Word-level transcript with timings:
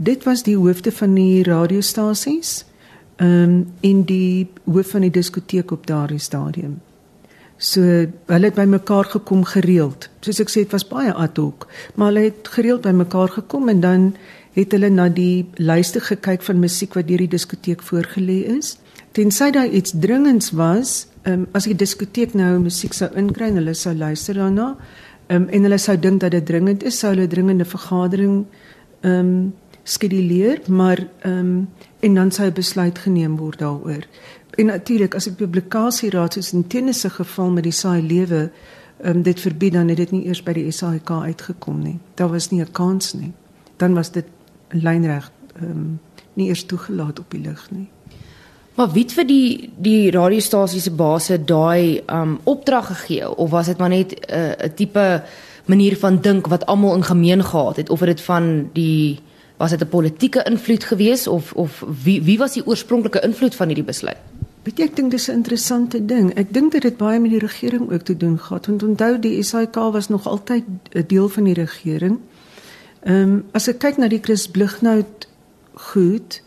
Dit 0.00 0.24
was 0.24 0.44
die 0.46 0.56
hoofde 0.56 0.92
van 0.92 1.14
die 1.14 1.42
radiostasies. 1.42 2.64
Ehm 3.16 3.42
um, 3.42 3.72
in 3.80 4.04
die 4.06 4.46
hoof 4.64 4.92
van 4.94 5.02
die 5.02 5.10
diskoteek 5.10 5.70
op 5.74 5.86
daardie 5.86 6.20
stadium. 6.22 6.76
So 7.56 7.82
hulle 8.26 8.46
het 8.46 8.54
bymekaar 8.54 9.04
gekom 9.04 9.42
gereeld. 9.44 10.06
Soos 10.20 10.38
ek 10.38 10.52
sê 10.54 10.62
dit 10.62 10.76
was 10.76 10.86
baie 10.86 11.10
ad 11.10 11.36
hoc, 11.42 11.66
maar 11.94 12.12
hulle 12.12 12.28
het 12.28 12.52
gereeld 12.54 12.86
bymekaar 12.86 13.34
gekom 13.40 13.68
en 13.74 13.82
dan 13.82 14.06
het 14.54 14.70
hulle 14.72 14.90
na 14.94 15.08
die 15.10 15.50
lyste 15.58 16.00
gekyk 16.00 16.46
van 16.46 16.62
musiek 16.62 16.94
wat 16.94 17.10
deur 17.10 17.26
die 17.26 17.34
diskoteek 17.34 17.82
voorgelê 17.82 18.44
is. 18.54 18.76
Tensy 19.18 19.50
daar 19.50 19.66
iets 19.66 19.98
dringends 19.98 20.54
was, 20.54 21.08
ehm 21.24 21.40
um, 21.42 21.46
as 21.58 21.66
die 21.66 21.74
diskoteek 21.74 22.38
nou 22.38 22.54
musiek 22.62 22.94
sou 22.94 23.10
inkry 23.18 23.50
en 23.50 23.58
hulle 23.64 23.74
sou 23.74 23.98
luister 23.98 24.38
daarna, 24.38 24.76
ehm 25.26 25.42
um, 25.42 25.48
en 25.50 25.66
hulle 25.66 25.78
sou 25.82 25.98
dink 25.98 26.20
dat 26.22 26.38
dit 26.38 26.46
dringend 26.46 26.86
is, 26.86 26.98
sou 26.98 27.16
hulle 27.16 27.26
dringende 27.26 27.66
vergadering 27.66 28.44
ehm 29.02 29.18
um, 29.18 29.48
skeduleer, 29.88 30.60
maar 30.68 31.06
ehm 31.20 31.38
um, 31.38 31.68
en 32.00 32.14
dan 32.14 32.30
sou 32.30 32.48
'n 32.48 32.52
besluit 32.52 32.98
geneem 32.98 33.36
word 33.36 33.58
daaroor. 33.58 34.04
En 34.50 34.66
natuurlik 34.66 35.14
as 35.14 35.24
die 35.24 35.32
publikasieraad 35.32 36.32
soos 36.32 36.52
in 36.52 36.66
tennis 36.66 37.00
se 37.00 37.10
geval 37.10 37.50
met 37.50 37.62
die 37.62 37.72
saai 37.72 38.02
lewe 38.02 38.50
ehm 39.00 39.16
um, 39.16 39.22
dit 39.22 39.40
verbied 39.40 39.72
dan 39.72 39.88
het 39.88 39.96
dit 39.96 40.10
nie 40.10 40.26
eers 40.26 40.42
by 40.42 40.52
die 40.52 40.70
SAIK 40.70 41.10
uitgekom 41.10 41.82
nie. 41.82 41.98
Daar 42.14 42.28
was 42.28 42.50
nie 42.50 42.60
'n 42.60 42.72
kans 42.72 43.12
nie. 43.12 43.32
Dan 43.76 43.94
was 43.94 44.10
dit 44.10 44.26
lynreg 44.68 45.30
ehm 45.60 45.70
um, 45.70 46.00
nie 46.34 46.48
eers 46.48 46.64
toegelaat 46.64 47.18
op 47.18 47.30
die 47.30 47.40
lug 47.40 47.70
nie. 47.70 47.88
Maar 48.74 48.92
wie 48.92 49.02
het 49.02 49.12
vir 49.12 49.26
die 49.26 49.70
die 49.76 50.10
radiostasie 50.10 50.80
se 50.80 50.90
base 50.90 51.44
daai 51.44 52.02
um 52.06 52.38
opdrag 52.44 52.86
gegee 52.86 53.36
of 53.36 53.50
was 53.50 53.66
dit 53.66 53.78
maar 53.78 53.88
net 53.88 54.12
'n 54.12 54.34
uh, 54.34 54.68
tipe 54.74 55.22
manier 55.64 55.96
van 55.96 56.20
dink 56.20 56.46
wat 56.46 56.66
almal 56.66 56.94
in 56.94 57.04
gemeen 57.04 57.44
gehad 57.44 57.76
het 57.76 57.90
of 57.90 58.00
het 58.00 58.08
dit 58.08 58.20
van 58.20 58.70
die 58.72 59.20
was 59.58 59.70
dit 59.70 59.80
'n 59.80 59.88
politieke 59.88 60.42
invloed 60.42 60.84
gewees 60.84 61.26
of 61.26 61.52
of 61.52 61.84
wie 62.04 62.22
wie 62.22 62.38
was 62.38 62.52
die 62.52 62.66
oorspronklike 62.66 63.20
invloed 63.20 63.54
van 63.54 63.66
hierdie 63.66 63.84
besluit? 63.84 64.16
Weet 64.62 64.78
jy 64.78 64.84
ek 64.84 64.96
dink 64.96 65.10
dis 65.10 65.28
'n 65.28 65.32
interessante 65.32 66.04
ding. 66.04 66.34
Ek 66.34 66.52
dink 66.52 66.72
dit 66.72 66.82
het 66.82 66.96
baie 66.96 67.20
met 67.20 67.30
die 67.30 67.38
regering 67.38 67.92
ook 67.92 68.02
te 68.02 68.16
doen 68.16 68.38
gehad. 68.38 68.66
Want 68.66 68.82
onthou 68.82 69.18
die 69.18 69.42
SAK 69.42 69.74
was 69.74 70.08
nog 70.08 70.26
altyd 70.26 70.64
'n 70.92 71.04
deel 71.06 71.28
van 71.28 71.44
die 71.44 71.54
regering. 71.54 72.18
Ehm 73.02 73.22
um, 73.22 73.44
as 73.52 73.68
ek 73.68 73.78
kyk 73.78 73.96
na 73.96 74.08
die 74.08 74.20
Chris 74.22 74.48
Blighnout 74.48 75.28
goed 75.72 76.42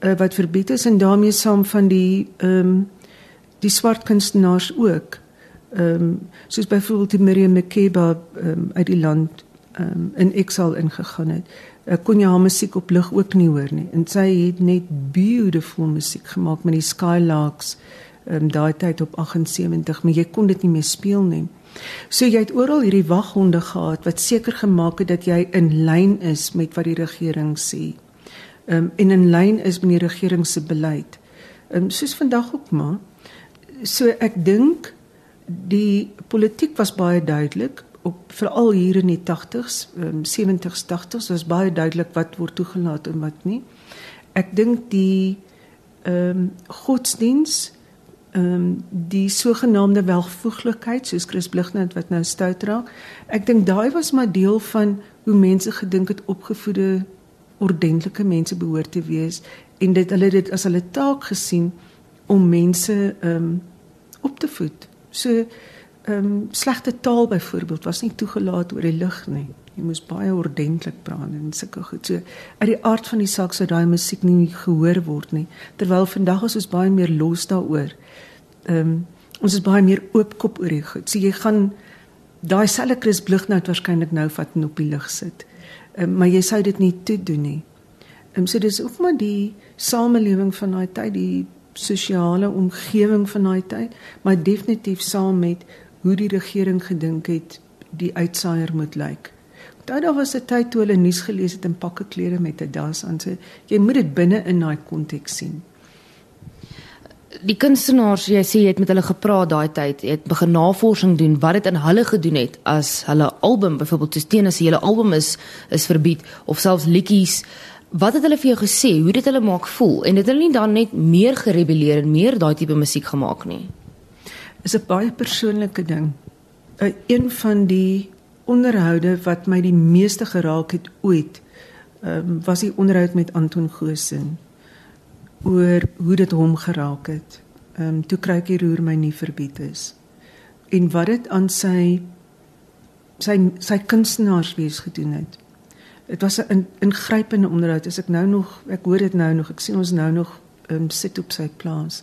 uh, 0.00 0.12
wat 0.16 0.34
verbied 0.34 0.70
is 0.70 0.86
en 0.86 0.98
daarmee 0.98 1.32
saam 1.32 1.64
van 1.64 1.88
die 1.88 2.28
ehm 2.36 2.58
um, 2.58 2.88
die 3.58 3.70
swart 3.70 4.02
kunstenaars 4.02 4.72
ook. 4.76 5.18
Ehm 5.72 5.94
um, 5.94 6.28
soos 6.46 6.66
byvoorbeeld 6.66 7.10
die 7.10 7.20
Miriam 7.20 7.52
Makeba 7.52 8.18
um, 8.36 8.70
uit 8.72 8.86
die 8.86 8.98
land 8.98 9.44
ehm 9.72 9.90
um, 9.90 10.12
in 10.14 10.32
exile 10.32 10.78
ingegaan 10.78 11.28
het. 11.28 11.46
Kon 11.86 12.18
jy 12.18 12.26
haar 12.26 12.42
musiek 12.42 12.74
op 12.74 12.90
lig 12.90 13.12
ook 13.14 13.34
nie 13.38 13.48
hoor 13.48 13.70
nie. 13.70 13.86
En 13.94 14.06
sy 14.10 14.26
het 14.46 14.58
net 14.58 14.88
beautiful 15.14 15.86
musiek 15.86 16.26
gemaak 16.34 16.64
met 16.66 16.74
die 16.74 16.82
Skylarks 16.82 17.76
ehm 18.26 18.42
um, 18.42 18.48
daai 18.50 18.72
tyd 18.74 19.00
op 19.00 19.12
78, 19.22 20.02
maar 20.02 20.12
jy 20.12 20.24
kon 20.34 20.48
dit 20.50 20.62
nie 20.62 20.70
meer 20.70 20.86
speel 20.86 21.22
nie. 21.22 21.44
So 22.08 22.26
jy 22.26 22.40
het 22.42 22.50
oral 22.54 22.82
hierdie 22.82 23.06
waghonde 23.06 23.60
gehad 23.60 24.02
wat 24.08 24.20
seker 24.20 24.56
gemaak 24.64 24.98
het 24.98 25.12
dat 25.12 25.28
jy 25.30 25.44
in 25.54 25.68
lyn 25.86 26.16
is 26.20 26.50
met 26.58 26.74
wat 26.74 26.88
die 26.90 26.96
regering 26.98 27.54
sê. 27.58 27.94
Ehm 28.66 28.88
um, 28.88 28.90
en 28.96 29.10
in 29.10 29.30
lyn 29.30 29.62
is 29.62 29.78
met 29.80 29.94
die 29.94 30.02
regering 30.02 30.46
se 30.46 30.60
beleid. 30.60 31.20
Ehm 31.70 31.86
um, 31.86 31.90
soos 31.90 32.14
vandag 32.14 32.54
ook 32.54 32.70
maar. 32.70 32.98
So 33.82 34.10
ek 34.18 34.44
dink 34.44 34.92
die 35.46 36.10
politiek 36.28 36.76
was 36.76 36.94
baie 36.94 37.22
duidelik 37.24 37.84
op 38.06 38.32
veral 38.32 38.70
hier 38.72 38.96
in 38.96 39.10
die 39.10 39.20
80s, 39.20 39.88
um, 39.98 40.22
70s, 40.22 40.84
80s 40.86 41.30
was 41.32 41.46
baie 41.48 41.72
duidelik 41.72 42.12
wat 42.14 42.36
word 42.38 42.54
toegelaat 42.54 43.10
en 43.10 43.18
wat 43.24 43.44
nie. 43.48 43.62
Ek 44.38 44.52
dink 44.56 44.90
die 44.92 45.38
ehm 46.06 46.46
um, 46.46 46.52
godsdiens 46.84 47.72
ehm 48.36 48.54
um, 48.54 48.66
die 48.90 49.28
sogenaamde 49.32 50.04
welvoeglikheid 50.06 51.06
soos 51.06 51.26
Chris 51.26 51.48
Blighnout 51.48 51.96
wat 51.98 52.12
nou 52.14 52.22
stout 52.24 52.62
raak. 52.68 52.90
Ek 53.26 53.46
dink 53.46 53.66
daai 53.66 53.90
was 53.90 54.12
maar 54.12 54.30
deel 54.32 54.58
van 54.70 54.98
hoe 55.24 55.34
mense 55.34 55.72
gedink 55.72 56.08
het 56.14 56.22
opgevoede 56.30 57.04
ordentlike 57.58 58.24
mense 58.24 58.56
behoort 58.56 58.92
te 58.92 59.02
wees 59.02 59.40
en 59.78 59.92
dit 59.96 60.10
hulle 60.10 60.28
dit 60.30 60.50
as 60.52 60.66
hulle 60.68 60.82
taak 60.90 61.24
gesien 61.32 61.72
om 62.26 62.48
mense 62.48 63.16
ehm 63.20 63.36
um, 63.36 63.62
op 64.20 64.38
te 64.38 64.48
voed. 64.48 64.88
So 65.10 65.46
ehm 66.06 66.24
um, 66.24 66.48
slegte 66.50 67.00
taal 67.00 67.26
byvoorbeeld 67.28 67.84
was 67.84 68.00
nie 68.02 68.12
toegelaat 68.14 68.72
oor 68.72 68.84
die 68.86 68.94
lug 68.94 69.26
nie. 69.26 69.48
Jy 69.74 69.82
moes 69.82 70.00
baie 70.06 70.30
ordentlik 70.32 71.02
praat 71.02 71.32
en 71.34 71.52
sulke 71.52 71.82
goed. 71.82 72.06
So 72.06 72.20
uit 72.58 72.68
die 72.70 72.78
aard 72.86 73.08
van 73.10 73.18
die 73.18 73.28
saak 73.28 73.52
sou 73.52 73.66
daai 73.66 73.86
musiek 73.90 74.22
nie 74.22 74.46
gehoor 74.52 75.02
word 75.04 75.32
nie. 75.34 75.46
Terwyl 75.76 76.06
vandag 76.06 76.46
is 76.46 76.56
ons 76.56 76.68
baie 76.70 76.90
meer 76.90 77.10
los 77.10 77.48
daaroor. 77.50 77.92
Ehm 78.64 78.78
um, 78.78 78.96
ons 79.40 79.54
is 79.54 79.60
baie 79.60 79.82
meer 79.82 80.00
oopkop 80.16 80.62
oor 80.62 80.72
die 80.72 80.82
goed. 80.82 81.10
So 81.10 81.18
jy 81.18 81.32
gaan 81.32 81.72
daai 82.40 82.66
selfe 82.70 82.96
Chris 83.00 83.20
Blighnout 83.20 83.66
waarskynlik 83.66 84.14
nou 84.14 84.28
vat 84.30 84.54
en 84.54 84.64
op 84.64 84.78
die 84.78 84.88
lug 84.92 85.10
sit. 85.10 85.44
Ehm 85.96 86.10
um, 86.10 86.16
maar 86.22 86.30
jy 86.30 86.40
sou 86.40 86.62
dit 86.62 86.78
nie 86.78 86.94
toe 87.04 87.18
doen 87.18 87.42
nie. 87.42 87.62
Ehm 88.32 88.46
um, 88.46 88.46
so 88.46 88.58
dis 88.58 88.82
ook 88.82 88.98
maar 88.98 89.18
die 89.18 89.54
samelewing 89.76 90.54
van 90.54 90.70
daai 90.70 90.86
tyd, 90.92 91.12
die 91.14 91.46
sosiale 91.76 92.48
omgewing 92.48 93.30
van 93.30 93.42
daai 93.42 93.62
tyd, 93.66 93.96
maar 94.22 94.42
definitief 94.42 95.00
saam 95.00 95.38
met 95.38 95.64
hoe 96.06 96.16
die 96.16 96.30
regering 96.30 96.78
gedink 96.84 97.26
het 97.26 97.60
die 97.90 98.12
uitsaaier 98.14 98.70
moet 98.74 98.94
lyk. 98.94 99.32
Onthou 99.80 100.00
daar 100.00 100.14
was 100.14 100.34
'n 100.34 100.44
tyd 100.46 100.70
toe 100.70 100.80
hulle 100.80 100.96
nuus 100.96 101.20
gelees 101.20 101.52
het 101.52 101.64
in 101.64 101.78
pakke 101.78 102.04
klere 102.08 102.38
met 102.38 102.60
'n 102.60 102.70
das 102.70 103.04
aan. 103.04 103.20
So 103.20 103.36
jy 103.66 103.78
moet 103.78 103.94
dit 103.94 104.14
binne 104.14 104.42
in 104.44 104.60
daai 104.60 104.78
konteks 104.88 105.36
sien. 105.36 105.62
Die 107.42 107.56
kunstenaars, 107.56 108.26
jy 108.26 108.42
sê 108.42 108.58
jy 108.60 108.66
het 108.66 108.78
met 108.78 108.88
hulle 108.88 109.02
gepraat 109.02 109.48
daai 109.48 109.68
tyd, 109.72 110.02
jy 110.02 110.10
het 110.10 110.24
begin 110.24 110.50
navorsing 110.50 111.18
doen 111.18 111.38
wat 111.38 111.52
dit 111.52 111.66
in 111.66 111.74
hulle 111.74 112.04
gedoen 112.04 112.34
het 112.34 112.58
as 112.62 113.04
hulle 113.04 113.32
album 113.40 113.76
byvoorbeeld 113.76 114.14
soos 114.14 114.26
teen 114.26 114.46
as 114.46 114.58
die 114.58 114.66
hele 114.66 114.80
album 114.80 115.12
is 115.12 115.36
is 115.70 115.86
verbied 115.86 116.22
of 116.44 116.58
selfs 116.58 116.86
liedjies 116.86 117.44
Wat 117.90 118.12
het 118.12 118.22
hulle 118.22 118.36
vir 118.36 118.50
jou 118.50 118.66
gesê? 118.66 119.00
Hoe 119.02 119.12
dit 119.12 119.24
hulle 119.24 119.40
maak 119.40 119.66
voel? 119.66 120.04
En 120.04 120.16
het 120.16 120.26
hulle 120.26 120.38
nie 120.38 120.52
dan 120.52 120.72
net 120.72 120.92
meer 120.92 121.36
gerebelleer 121.36 122.02
en 122.02 122.10
meer 122.10 122.38
daai 122.38 122.54
tipe 122.54 122.74
musiek 122.74 123.04
gemaak 123.04 123.44
nie? 123.44 123.68
Is 124.66 124.74
'n 124.74 124.86
baie 124.86 125.12
persoonlike 125.12 125.82
ding. 125.82 126.12
'n 126.78 126.94
Een 127.06 127.30
van 127.30 127.66
die 127.66 128.10
onderhoude 128.44 129.22
wat 129.22 129.46
my 129.46 129.60
die 129.60 129.74
meeste 129.74 130.26
geraak 130.26 130.70
het 130.70 130.90
ooit, 131.00 131.40
um, 132.04 132.44
was 132.44 132.60
die 132.60 132.72
onderhoud 132.76 133.14
met 133.14 133.32
Anton 133.32 133.70
Goosen 133.70 134.38
oor 135.42 135.82
hoe 135.96 136.16
dit 136.16 136.30
hom 136.30 136.56
geraak 136.56 137.06
het. 137.06 137.40
Ehm 137.72 137.88
um, 137.88 138.06
toe 138.06 138.18
kry 138.18 138.36
ek 138.40 138.46
die 138.46 138.58
roer 138.58 138.82
my 138.82 138.94
nie 138.94 139.14
verbied 139.14 139.58
is. 139.58 139.94
En 140.68 140.90
wat 140.90 141.06
dit 141.06 141.28
aan 141.28 141.48
sy 141.48 142.02
sy 143.18 143.50
sy 143.58 143.78
kunstenaarswees 143.78 144.78
gedoen 144.78 145.12
het. 145.12 145.38
Dit 146.06 146.22
was 146.22 146.40
'n 146.40 146.66
ingrypende 146.78 147.48
onderhoud. 147.48 147.86
As 147.86 147.98
ek 147.98 148.08
nou 148.08 148.26
nog, 148.26 148.62
ek 148.68 148.84
hoor 148.84 148.98
dit 148.98 149.14
nou 149.14 149.34
nog, 149.34 149.50
ek 149.50 149.60
sien 149.60 149.76
ons 149.76 149.90
nou 149.92 150.12
nog 150.12 150.40
ehm 150.66 150.82
um, 150.82 150.90
sit 150.90 151.18
op 151.18 151.32
sy 151.32 151.50
plaas. 151.56 152.02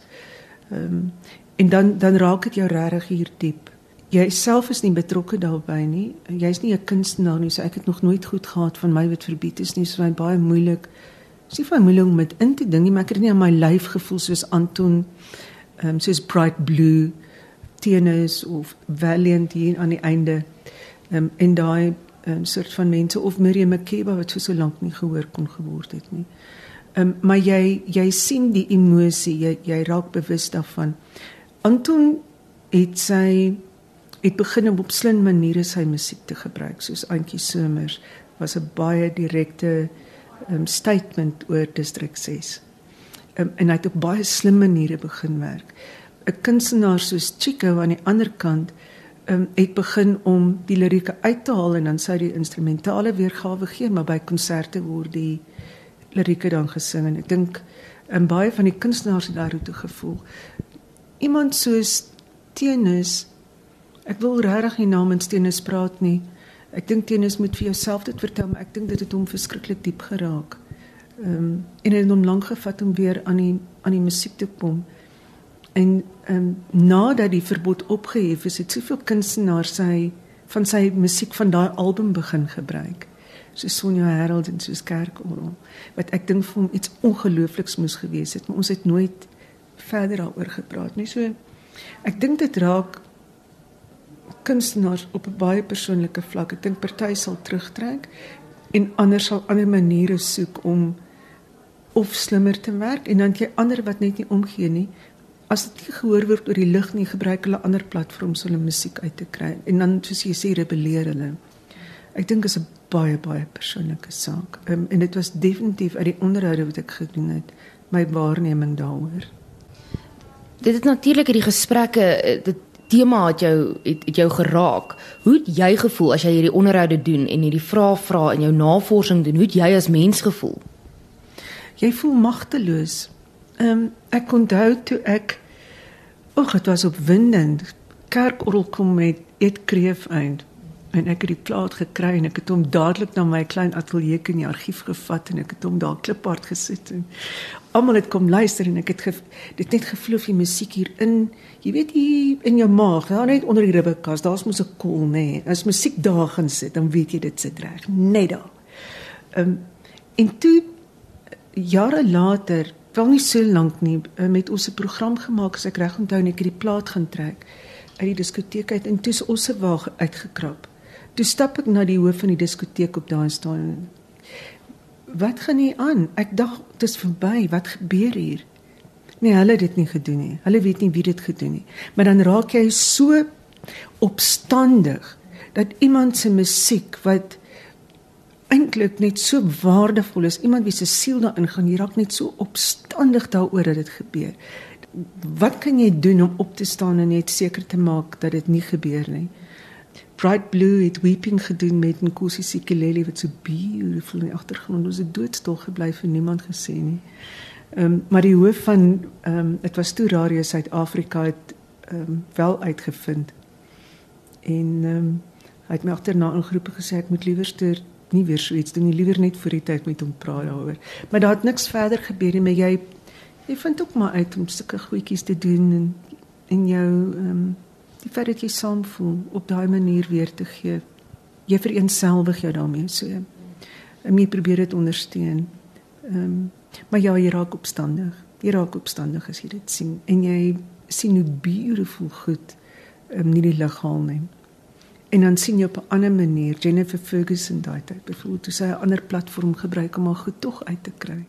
Ehm 0.71 0.83
um, 0.83 1.11
En 1.55 1.69
dan 1.69 1.97
dan 1.97 2.15
raak 2.15 2.43
dit 2.43 2.55
jou 2.55 2.67
regtig 2.67 3.07
hier 3.07 3.29
diep. 3.37 3.71
Jy 4.13 4.29
self 4.29 4.69
is 4.69 4.81
nie 4.81 4.91
betrokke 4.93 5.37
daarbey 5.37 5.85
nie. 5.85 6.15
Jy's 6.27 6.61
nie 6.61 6.73
'n 6.73 6.83
kunstenaar 6.83 7.39
nie, 7.39 7.49
so 7.49 7.61
ek 7.61 7.73
het 7.73 7.85
nog 7.85 8.01
nooit 8.01 8.25
goed 8.25 8.47
gehad 8.47 8.77
van 8.77 8.93
my 8.93 9.09
wat 9.09 9.23
verbied 9.23 9.59
is 9.59 9.73
nie, 9.75 9.85
so 9.85 10.03
my 10.03 10.11
baie 10.11 10.37
moeilik. 10.37 10.87
Dis 11.49 11.57
nie 11.57 11.65
vir 11.65 11.79
my 11.79 11.83
moeilik 11.83 12.05
om 12.05 12.15
met 12.15 12.33
in 12.37 12.55
te 12.55 12.67
ding 12.67 12.83
nie, 12.83 12.91
maar 12.91 13.03
ek 13.03 13.09
het 13.09 13.19
nie 13.19 13.29
aan 13.29 13.37
my 13.37 13.49
lyf 13.49 13.85
gevoel 13.85 14.19
soos 14.19 14.49
Anton 14.49 15.05
ehm 15.77 15.89
um, 15.89 15.99
soos 15.99 16.21
Bright 16.21 16.65
Blue 16.65 17.11
tennis 17.79 18.45
of 18.45 18.75
Valiant 18.87 19.53
hier 19.53 19.77
aan 19.77 19.89
die 19.89 19.99
einde. 19.99 20.43
Ehm 21.09 21.23
um, 21.23 21.31
en 21.37 21.53
daai 21.53 21.93
um, 22.27 22.45
soort 22.45 22.73
van 22.73 22.89
mense 22.89 23.19
of 23.19 23.39
Miriam 23.39 23.69
Makeba 23.69 24.15
wat 24.15 24.31
so 24.31 24.53
lank 24.53 24.81
nie 24.81 24.91
gehoor 24.91 25.25
kon 25.31 25.49
geword 25.49 25.91
het 25.91 26.11
nie. 26.11 26.25
Ehm 26.93 27.07
um, 27.07 27.15
maar 27.21 27.37
jy 27.37 27.81
jy 27.85 28.09
sien 28.11 28.51
die 28.51 28.67
emosie, 28.69 29.37
jy 29.37 29.57
jy 29.63 29.83
raak 29.83 30.11
bewus 30.11 30.49
daarvan. 30.49 30.95
Anton 31.63 32.17
het 32.73 32.97
sy 32.99 33.53
het 34.23 34.35
begin 34.35 34.69
op 34.69 34.91
slim 34.91 35.21
maniere 35.23 35.63
sy 35.63 35.85
musiek 35.87 36.25
te 36.27 36.35
gebruik 36.35 36.81
soos 36.83 37.05
Antjie 37.07 37.39
Somers 37.39 38.01
was 38.39 38.55
'n 38.57 38.69
baie 38.75 39.07
direkte 39.13 39.89
um, 40.49 40.67
statement 40.67 41.45
oor 41.47 41.67
distrik 41.73 42.17
6. 42.17 42.61
Um, 43.39 43.51
en 43.55 43.67
hy 43.67 43.75
het 43.75 43.85
op 43.85 43.95
baie 43.95 44.23
slim 44.23 44.57
maniere 44.57 44.97
begin 44.97 45.39
werk. 45.39 45.73
'n 46.25 46.41
Kunstenaar 46.41 46.99
soos 46.99 47.35
Chico 47.39 47.79
aan 47.79 47.95
die 47.95 48.03
ander 48.03 48.31
kant 48.31 48.73
um, 49.25 49.47
het 49.55 49.73
begin 49.73 50.19
om 50.23 50.59
die 50.65 50.77
lirieke 50.77 51.15
uit 51.21 51.45
te 51.45 51.53
haal 51.53 51.75
en 51.75 51.83
dan 51.83 51.99
sou 51.99 52.17
die 52.17 52.33
instrumentale 52.33 53.13
weergawe 53.13 53.65
gee, 53.65 53.89
maar 53.89 54.03
by 54.03 54.19
konserte 54.19 54.81
word 54.81 55.11
die 55.11 55.41
lirieke 56.09 56.49
dan 56.49 56.67
gesing 56.69 57.07
en 57.07 57.17
ek 57.17 57.29
dink 57.29 57.63
en 58.07 58.27
baie 58.27 58.51
van 58.51 58.63
die 58.63 58.77
kunstenaars 58.77 59.27
het 59.27 59.35
daartoe 59.35 59.73
gevoel 59.73 60.19
iemand 61.23 61.55
soos 61.55 62.01
Tenus 62.53 63.23
ek 64.09 64.19
wil 64.21 64.41
regtig 64.43 64.81
nie 64.81 64.89
namens 64.91 65.29
Tenus 65.31 65.61
praat 65.63 66.01
nie. 66.03 66.19
Ek 66.75 66.87
dink 66.89 67.07
Tenus 67.07 67.37
moet 67.39 67.55
vir 67.55 67.69
jouself 67.69 68.03
dit 68.07 68.19
vertel, 68.19 68.49
maar 68.51 68.65
ek 68.65 68.73
dink 68.75 68.89
dit 68.91 68.99
het 68.99 69.15
hom 69.15 69.23
verskriklik 69.29 69.83
diep 69.85 70.03
geraak. 70.09 70.57
Ehm 71.21 71.37
um, 71.37 71.53
en 71.83 71.95
het 71.95 72.09
hom 72.09 72.25
lank 72.25 72.49
gevat 72.49 72.81
om 72.81 72.93
weer 72.97 73.21
aan 73.23 73.39
die 73.39 73.53
aan 73.83 73.95
die 73.95 74.03
musiek 74.03 74.35
te 74.37 74.47
kom. 74.59 74.83
En 75.73 76.03
ehm 76.25 76.35
um, 76.35 76.49
nadat 76.71 77.31
die 77.31 77.43
verbod 77.43 77.85
opgehef 77.85 78.45
is, 78.45 78.57
het 78.57 78.71
soveel 78.71 78.99
kunstenaars 79.03 79.75
sy 79.79 80.11
van 80.53 80.65
sy 80.65 80.91
musiek 80.95 81.33
van 81.33 81.49
daai 81.49 81.69
album 81.75 82.11
begin 82.13 82.47
gebruik. 82.49 83.07
So 83.53 83.67
Sonja 83.67 84.09
Harold 84.17 84.47
en 84.47 84.59
soos 84.59 84.83
Kerkorrel 84.83 85.53
wat 85.95 86.09
ek 86.11 86.27
dink 86.27 86.45
vir 86.45 86.61
hom 86.61 86.69
iets 86.73 86.91
ongeloofliks 87.01 87.77
moes 87.77 87.95
gewees 88.01 88.33
het, 88.33 88.47
maar 88.47 88.57
ons 88.57 88.73
het 88.73 88.85
nooit 88.85 89.27
verder 89.75 90.17
daaroor 90.17 90.49
gepraat 90.49 90.95
nie. 90.95 91.05
So 91.05 91.33
ek 92.03 92.19
dink 92.21 92.39
dit 92.39 92.57
raak 92.57 93.01
kunstenaars 94.43 95.07
op 95.11 95.27
'n 95.27 95.37
baie 95.37 95.63
persoonlike 95.63 96.21
vlak. 96.21 96.53
Ek 96.53 96.63
dink 96.63 96.79
party 96.79 97.13
sal 97.13 97.37
terugtrek 97.41 98.07
en 98.71 98.91
ander 98.95 99.19
sal 99.19 99.43
ander 99.47 99.67
maniere 99.67 100.17
soek 100.17 100.63
om 100.63 100.95
of 101.93 102.13
slimmer 102.13 102.59
te 102.59 102.77
werk 102.77 103.07
en 103.07 103.17
dan 103.17 103.33
jy 103.37 103.49
ander 103.55 103.83
wat 103.83 103.99
net 103.99 104.17
nie 104.17 104.29
omgee 104.29 104.69
nie. 104.69 104.89
As 105.47 105.63
dit 105.63 105.87
nie 105.87 105.95
gehoor 105.95 106.27
word 106.27 106.47
oor 106.47 106.53
die 106.53 106.71
lig 106.71 106.93
nie, 106.93 107.05
gebruik 107.05 107.45
hulle 107.45 107.61
ander 107.61 107.83
platforms 107.83 108.45
om 108.45 108.51
hulle 108.51 108.63
musiek 108.63 108.99
uit 108.99 109.17
te 109.17 109.25
kry 109.29 109.57
en 109.65 109.77
dan 109.77 109.99
soos 110.01 110.23
jy 110.23 110.33
sê 110.33 110.53
rebelleer 110.53 111.05
hulle. 111.05 111.33
Ek 112.13 112.27
dink 112.27 112.45
is 112.45 112.57
'n 112.57 112.67
baie 112.89 113.17
baie 113.17 113.45
persoonlike 113.53 114.11
saak. 114.11 114.59
Um, 114.69 114.85
en 114.89 114.99
dit 114.99 115.15
was 115.15 115.31
definitief 115.31 115.95
uit 115.95 116.05
die 116.05 116.19
onderhoude 116.19 116.65
wat 116.65 116.77
ek 116.77 116.91
gedoen 116.91 117.29
het, 117.29 117.53
my 117.89 118.05
waarneming 118.07 118.77
daaroor. 118.77 119.29
Dit 120.63 120.73
het 120.73 120.83
natuurlik 120.83 121.27
hierdie 121.27 121.43
gesprekke 121.43 122.01
eh, 122.01 122.43
dit 122.43 122.55
tema 122.87 123.25
het 123.27 123.39
jou 123.39 123.75
het, 123.83 124.05
het 124.05 124.15
jou 124.15 124.29
geraak. 124.29 124.95
Hoe 125.23 125.33
het 125.33 125.49
jy 125.57 125.75
gevoel 125.77 126.13
as 126.13 126.23
jy 126.23 126.31
hierdie 126.37 126.53
onderhoude 126.53 127.01
doen 127.01 127.25
en 127.27 127.43
hierdie 127.43 127.63
vrae 127.63 127.97
vra 127.99 128.29
en 128.31 128.45
jou 128.45 128.51
navorsing 128.55 129.23
doen? 129.25 129.35
Hoe 129.35 129.47
het 129.47 129.57
jy 129.59 129.73
as 129.75 129.89
mens 129.91 130.21
gevoel? 130.21 130.55
Jy 131.81 131.91
voel 131.91 132.13
magteloos. 132.13 133.09
Ehm 133.57 133.69
um, 133.69 133.83
ek 134.09 134.31
onthou 134.31 134.69
toe 134.87 135.01
ek 135.03 135.37
o, 136.33 136.45
dit 136.45 136.65
was 136.71 136.85
opwindend. 136.85 137.75
Kerkorrel 138.07 138.63
kom 138.63 138.93
met 138.93 139.19
eetkreef 139.43 140.07
eind 140.07 140.45
en 140.93 141.07
ek 141.09 141.23
het 141.25 141.31
die 141.31 141.43
plaat 141.49 141.73
gekry 141.79 142.11
en 142.19 142.27
ek 142.29 142.37
het 142.41 142.51
hom 142.53 142.63
dadelik 142.69 143.15
na 143.17 143.23
my 143.25 143.41
klein 143.49 143.71
ateljee 143.77 144.19
in 144.29 144.43
die 144.43 144.47
argief 144.47 144.83
gevat 144.85 145.31
en 145.33 145.41
ek 145.41 145.55
het 145.55 145.65
hom 145.65 145.79
daar 145.81 145.97
kliphard 146.05 146.45
gesit 146.51 146.91
en 146.93 147.05
almal 147.73 147.97
het 147.97 148.11
kom 148.13 148.27
luister 148.29 148.67
en 148.69 148.77
ek 148.77 148.91
het 148.93 149.01
ge, 149.07 149.13
dit 149.57 149.73
net 149.73 149.87
gevloei 149.89 150.21
die 150.27 150.35
musiek 150.37 150.77
hier 150.77 150.91
in 151.01 151.15
jy 151.65 151.73
weet 151.73 151.95
hier 151.97 152.45
in 152.45 152.59
jou 152.61 152.69
maag 152.69 153.09
daar 153.09 153.31
net 153.31 153.47
onder 153.49 153.65
die 153.65 153.73
ribbekas 153.73 154.21
daar's 154.21 154.45
mos 154.45 154.61
'n 154.61 154.69
cool, 154.77 155.07
nê 155.07 155.41
nee. 155.41 155.43
as 155.47 155.65
musiek 155.65 155.97
daar 155.97 156.27
gaan 156.27 156.49
sit 156.49 156.73
dan 156.73 156.89
weet 156.89 157.11
jy 157.11 157.19
dit 157.19 157.39
sit 157.39 157.59
reg 157.59 157.87
net 157.87 158.29
daar 158.29 158.51
um, 159.37 159.59
en 160.15 160.37
toe 160.37 160.61
jare 161.53 162.05
later 162.05 162.73
wel 162.93 163.07
nie 163.07 163.19
so 163.19 163.41
lank 163.41 163.81
nie 163.81 164.01
eh, 164.15 164.27
met 164.27 164.49
ons 164.49 164.69
'n 164.69 164.73
program 164.73 165.17
gemaak 165.17 165.55
as 165.55 165.65
ek 165.65 165.77
reg 165.77 165.97
onthou 165.97 166.21
net 166.21 166.33
ek 166.33 166.39
het 166.39 166.47
die 166.53 166.59
plaat 166.59 166.89
gaan 166.89 167.09
trek 167.09 167.45
uit 167.97 168.09
die 168.13 168.21
diskoteek 168.21 168.71
uit 168.71 168.87
en 168.87 168.99
toe 168.99 169.13
se 169.13 169.25
ons 169.27 169.43
se 169.43 169.57
wa 169.57 169.79
uitgekrap 169.97 170.67
Toe 171.13 171.25
stap 171.25 171.59
ek 171.61 171.67
na 171.69 171.83
die 171.85 171.99
hoof 172.01 172.23
van 172.23 172.33
die 172.33 172.39
diskoteek 172.41 172.97
op 172.97 173.09
daai 173.09 173.29
staan. 173.29 173.89
Wat 175.13 175.45
gaan 175.45 175.59
hier 175.61 175.77
aan? 175.77 176.07
Ek 176.17 176.33
dink 176.37 176.63
dit 176.81 176.87
is 176.89 176.97
verby. 176.97 177.45
Wat 177.51 177.69
gebeur 177.75 178.17
hier? 178.17 178.41
Nee, 179.21 179.35
hulle 179.37 179.55
het 179.55 179.61
dit 179.63 179.75
nie 179.77 179.87
gedoen 179.87 180.19
nie. 180.19 180.39
Hulle 180.43 180.61
weet 180.65 180.81
nie 180.81 180.89
wie 180.91 181.05
dit 181.05 181.21
gedoen 181.21 181.59
nie. 181.59 181.65
Maar 181.93 182.09
dan 182.11 182.23
raak 182.25 182.55
jy 182.57 182.65
so 182.73 183.21
opstandig 184.03 185.13
dat 185.53 185.77
iemand 185.85 186.17
se 186.17 186.31
musiek 186.33 186.97
wat 187.05 187.37
eintlik 188.53 188.99
net 188.99 189.21
so 189.21 189.41
waardevol 189.61 190.27
is, 190.29 190.39
iemand 190.41 190.65
wie 190.67 190.73
se 190.75 190.85
siel 190.89 191.21
daarin 191.23 191.47
gaan, 191.49 191.69
jy 191.69 191.77
raak 191.79 191.95
net 191.97 192.13
so 192.13 192.33
opstandig 192.41 193.29
daaroor 193.33 193.69
dat 193.69 193.79
dit 193.81 193.93
gebeur. 193.99 194.33
Wat 195.39 195.57
kan 195.61 195.79
jy 195.81 195.89
doen 195.93 196.25
om 196.25 196.35
op 196.41 196.57
te 196.57 196.65
staan 196.69 196.99
en 197.01 197.13
net 197.13 197.31
seker 197.33 197.65
te 197.65 197.77
maak 197.77 198.19
dat 198.21 198.35
dit 198.35 198.49
nie 198.51 198.61
gebeur 198.65 199.09
nie? 199.09 199.27
Bright 200.23 200.49
Blue 200.49 200.83
het 200.83 201.01
Weeping 201.01 201.45
gedoen 201.45 201.79
met 201.79 202.01
Nkosi 202.01 202.43
Sikeleli 202.43 203.01
wat 203.05 203.19
so 203.19 203.27
beautiful 203.41 204.19
in 204.19 204.25
die 204.25 204.33
agtergrond 204.33 204.85
was. 204.85 204.97
Dit 205.01 205.13
doodstil 205.13 205.55
gebly 205.55 205.89
vir 205.93 206.09
niemand 206.09 206.45
gesê 206.47 206.75
nie. 206.79 207.01
Ehm 207.75 207.85
um, 207.85 207.97
maar 208.07 208.23
die 208.23 208.35
hoof 208.35 208.61
van 208.63 208.85
ehm 209.21 209.37
um, 209.37 209.49
dit 209.61 209.75
was 209.75 209.91
toe 209.91 210.07
Radio 210.07 210.41
Suid-Afrika 210.41 211.23
het 211.23 211.53
ehm 211.81 211.99
um, 212.01 212.23
wel 212.35 212.61
uitgevind. 212.61 213.33
En 214.41 214.69
ehm 214.83 214.95
um, 214.95 215.09
hy 215.67 215.75
het 215.75 215.83
my 215.83 215.91
agterna 215.91 216.31
ingeroep 216.33 216.71
en 216.71 216.77
gesê 216.79 217.01
ek 217.03 217.09
moet 217.09 217.25
liewer 217.25 217.45
stuur 217.45 217.83
nie 218.09 218.23
weer 218.25 218.39
so 218.39 218.55
iets 218.55 218.71
doen 218.71 218.87
nie, 218.87 218.95
liewer 218.95 219.19
net 219.19 219.37
vir 219.37 219.57
die 219.57 219.63
tyd 219.63 219.85
met 219.85 219.99
hom 219.99 220.15
praat 220.17 220.47
daaroor. 220.47 220.79
Maar 221.09 221.19
daar 221.19 221.35
het 221.35 221.43
niks 221.43 221.67
verder 221.67 221.99
gebeur 221.99 222.31
nie, 222.31 222.41
maar 222.47 222.55
jy 222.55 222.79
jy 223.47 223.59
vind 223.65 223.81
ook 223.81 223.93
maar 223.93 224.11
uit 224.11 224.37
om 224.37 224.47
sulke 224.47 224.79
goedjies 224.79 225.21
te 225.21 225.37
doen 225.37 225.71
en 225.71 225.95
in 226.47 226.67
jou 226.67 226.87
ehm 227.11 227.29
um, 227.29 227.55
die 228.03 228.11
feit 228.11 228.25
dat 228.25 228.41
jy 228.43 228.49
saam 228.51 228.83
voel 228.85 229.21
op 229.31 229.47
daai 229.47 229.67
manier 229.67 230.07
weer 230.09 230.33
te 230.33 230.45
gee. 230.45 230.81
Jy 231.45 231.59
vereenselwig 231.59 232.41
jou 232.43 232.51
daarmee 232.55 232.87
so. 232.91 233.07
En 234.03 234.19
jy 234.19 234.27
probeer 234.27 234.63
dit 234.65 234.73
ondersteun. 234.73 235.47
Ehm 236.09 236.19
um, 236.23 236.51
maar 236.89 236.99
ja, 236.99 237.13
jy 237.17 237.29
raak 237.29 237.53
opstandig. 237.53 238.13
Jy 238.41 238.51
raak 238.51 238.75
opstandig 238.75 239.27
as 239.29 239.43
jy 239.43 239.49
dit 239.49 239.71
sien 239.71 239.99
en 240.09 240.23
jy 240.23 240.55
sien 240.87 241.19
hoe 241.19 241.35
beautiful 241.41 242.09
goed 242.23 242.55
ehm 243.09 243.27
um, 243.27 243.33
nie 243.33 243.43
die 243.45 243.57
liggaam 243.57 244.07
nie. 244.09 244.21
En 245.13 245.21
dan 245.21 245.37
sien 245.37 245.59
jy 245.59 245.65
op 245.65 245.77
'n 245.77 245.87
ander 245.87 246.11
manier 246.11 246.57
Jennifer 246.59 246.99
Ferguson 246.99 247.61
daai 247.61 247.81
tyd 247.85 248.05
byvoorbeeld 248.05 248.45
hoe 248.45 248.53
sy 248.53 248.63
'n 248.63 248.81
ander 248.81 249.01
platform 249.01 249.55
gebruik 249.55 249.97
om 249.97 250.05
haar 250.05 250.15
goed 250.15 250.41
tog 250.41 250.63
uit 250.65 250.83
te 250.83 250.91
kry. 250.97 251.25